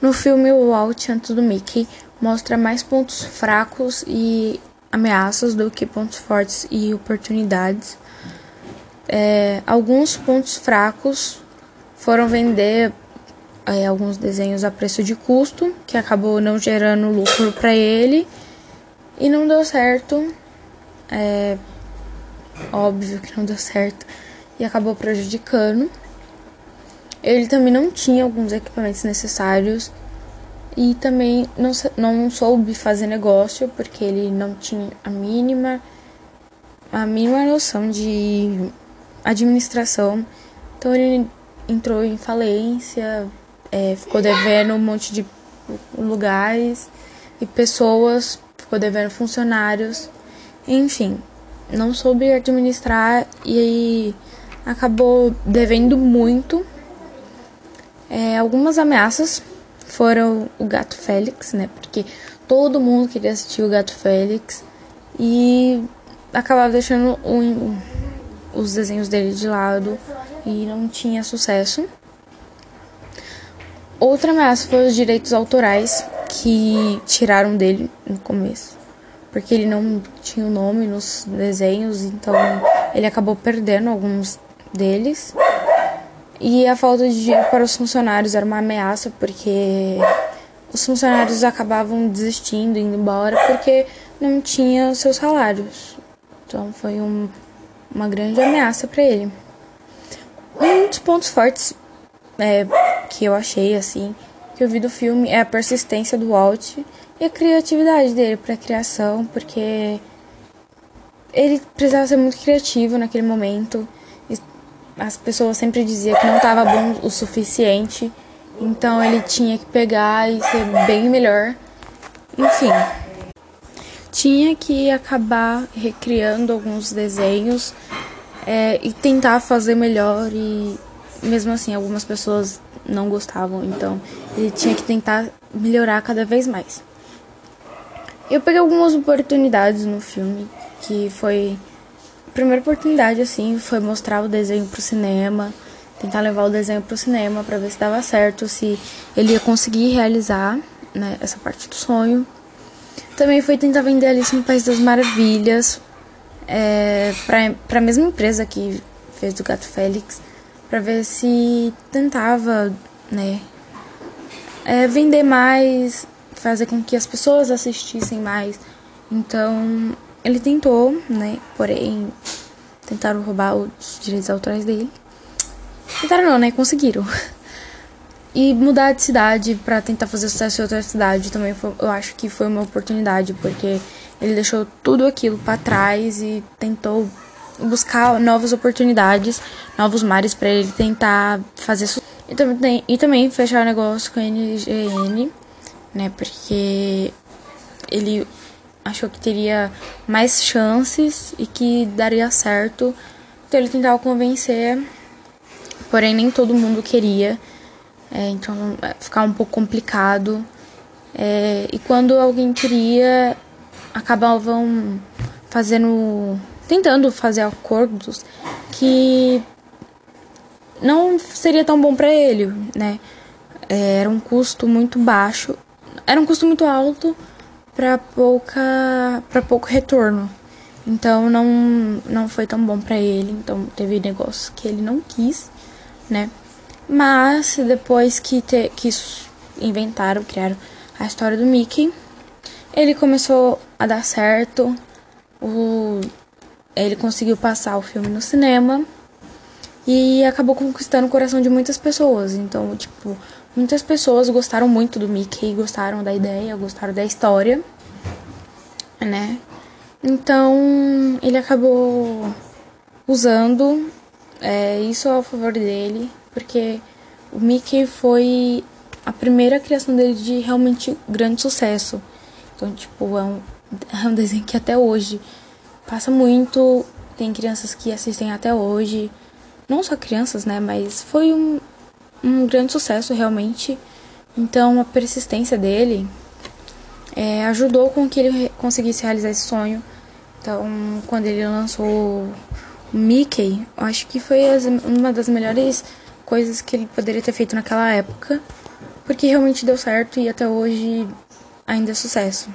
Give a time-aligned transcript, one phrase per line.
[0.00, 1.86] No filme, o Walt, antes do Mickey,
[2.20, 7.98] mostra mais pontos fracos e ameaças do que pontos fortes e oportunidades.
[9.08, 11.40] É, alguns pontos fracos
[11.96, 12.92] foram vender
[13.66, 18.26] é, alguns desenhos a preço de custo, que acabou não gerando lucro para ele
[19.18, 20.32] e não deu certo.
[21.10, 21.58] É
[22.72, 24.06] óbvio que não deu certo
[24.58, 25.90] e acabou prejudicando.
[27.22, 29.92] Ele também não tinha alguns equipamentos necessários
[30.76, 35.80] e também não, não soube fazer negócio porque ele não tinha a mínima
[36.92, 38.70] a mínima noção de
[39.24, 40.24] administração.
[40.78, 41.26] Então ele
[41.68, 43.28] entrou em falência,
[43.70, 45.24] é, ficou devendo um monte de
[45.96, 46.88] lugares
[47.40, 50.10] e pessoas, ficou devendo funcionários,
[50.66, 51.18] enfim,
[51.70, 54.14] não soube administrar e
[54.66, 56.66] acabou devendo muito.
[58.10, 59.40] É, algumas ameaças
[59.86, 61.70] foram o Gato Félix, né?
[61.74, 62.04] Porque
[62.48, 64.64] todo mundo queria assistir o Gato Félix
[65.18, 65.84] e
[66.32, 67.78] acabava deixando um,
[68.52, 69.96] os desenhos dele de lado
[70.44, 71.86] e não tinha sucesso.
[74.00, 78.76] Outra ameaça foi os direitos autorais que tiraram dele no começo,
[79.30, 82.34] porque ele não tinha o nome nos desenhos, então
[82.94, 84.38] ele acabou perdendo alguns
[84.72, 85.34] deles.
[86.40, 89.98] E a falta de dinheiro para os funcionários era uma ameaça, porque
[90.72, 93.86] os funcionários acabavam desistindo, indo embora, porque
[94.18, 95.98] não tinha seus salários.
[96.46, 97.28] Então foi um,
[97.94, 99.30] uma grande ameaça para ele.
[100.58, 101.74] Um dos pontos fortes
[102.38, 102.66] é,
[103.10, 104.14] que eu achei, assim,
[104.56, 106.78] que eu vi do filme é a persistência do Walt
[107.20, 110.00] e a criatividade dele para criação, porque
[111.34, 113.86] ele precisava ser muito criativo naquele momento
[115.00, 118.12] as pessoas sempre diziam que não estava bom o suficiente,
[118.60, 121.54] então ele tinha que pegar e ser bem melhor.
[122.36, 122.70] Enfim,
[124.12, 127.72] tinha que acabar recriando alguns desenhos
[128.46, 130.78] é, e tentar fazer melhor e
[131.22, 133.98] mesmo assim algumas pessoas não gostavam, então
[134.36, 136.82] ele tinha que tentar melhorar cada vez mais.
[138.30, 140.46] Eu peguei algumas oportunidades no filme
[140.82, 141.58] que foi
[142.40, 145.52] primeira oportunidade, assim, foi mostrar o desenho pro cinema,
[146.00, 148.78] tentar levar o desenho pro cinema para ver se dava certo, se
[149.16, 150.58] ele ia conseguir realizar
[150.94, 152.26] né, essa parte do sonho.
[153.16, 155.80] Também foi tentar vender Alice no País das Maravilhas
[156.48, 158.82] é, para a mesma empresa que
[159.18, 160.22] fez do Gato Félix,
[160.70, 162.72] para ver se tentava
[163.10, 163.40] né,
[164.64, 168.58] é, vender mais, fazer com que as pessoas assistissem mais.
[169.12, 171.38] Então, ele tentou, né?
[171.56, 172.12] Porém,
[172.90, 174.90] tentaram roubar os direitos autorais dele.
[176.02, 176.50] Tentaram não, né?
[176.50, 177.06] Conseguiram.
[178.34, 182.14] E mudar de cidade para tentar fazer sucesso em outra cidade também foi, eu acho
[182.14, 183.80] que foi uma oportunidade, porque
[184.20, 187.08] ele deixou tudo aquilo para trás e tentou
[187.58, 189.40] buscar novas oportunidades,
[189.76, 192.08] novos mares para ele tentar fazer sucesso.
[192.28, 195.32] E também, e também fechar o negócio com a NGN,
[195.92, 196.12] né?
[196.16, 197.12] Porque
[197.90, 198.24] ele
[198.84, 199.70] achou que teria
[200.06, 202.94] mais chances e que daria certo.
[203.48, 204.82] Então ele tentava convencer,
[205.90, 207.38] porém nem todo mundo queria.
[208.12, 208.54] É, então
[208.98, 210.44] ficava um pouco complicado.
[211.14, 213.36] É, e quando alguém queria,
[213.92, 215.00] acabavam
[215.48, 216.38] fazendo.
[216.68, 218.24] tentando fazer acordos
[218.72, 219.42] que
[220.80, 222.98] não seria tão bom para ele, né?
[223.68, 225.56] É, era um custo muito baixo,
[226.06, 227.16] era um custo muito alto
[227.74, 230.30] para pouca para pouco retorno.
[230.86, 231.44] Então não
[232.06, 235.50] não foi tão bom para ele, então teve negócios que ele não quis,
[236.08, 236.30] né?
[236.88, 238.90] Mas depois que te, que
[239.60, 240.56] inventaram, criaram
[240.98, 241.92] a história do Mickey,
[242.74, 244.74] ele começou a dar certo.
[245.40, 246.00] O
[246.74, 248.84] ele conseguiu passar o filme no cinema
[249.86, 252.34] e acabou conquistando o coração de muitas pessoas.
[252.34, 253.16] Então, tipo,
[253.56, 257.60] Muitas pessoas gostaram muito do Mickey, gostaram da ideia, gostaram da história,
[259.00, 259.38] né?
[260.02, 262.32] Então ele acabou
[263.08, 263.90] usando
[264.40, 266.80] é, isso a favor dele, porque
[267.32, 268.64] o Mickey foi
[269.04, 272.00] a primeira criação dele de realmente grande sucesso.
[272.54, 273.40] Então, tipo, é um,
[273.92, 275.20] é um desenho que até hoje
[275.88, 276.84] passa muito,
[277.16, 279.10] tem crianças que assistem até hoje.
[279.68, 280.60] Não só crianças, né?
[280.60, 281.60] Mas foi um,
[282.22, 283.78] um grande sucesso realmente.
[284.36, 286.06] Então a persistência dele
[287.16, 289.82] é, ajudou com que ele conseguisse realizar esse sonho.
[290.40, 290.66] Então
[291.06, 292.32] quando ele lançou o
[292.92, 295.84] Mickey, acho que foi as, uma das melhores
[296.24, 298.40] coisas que ele poderia ter feito naquela época,
[299.04, 301.06] porque realmente deu certo e até hoje
[301.66, 302.48] ainda é sucesso.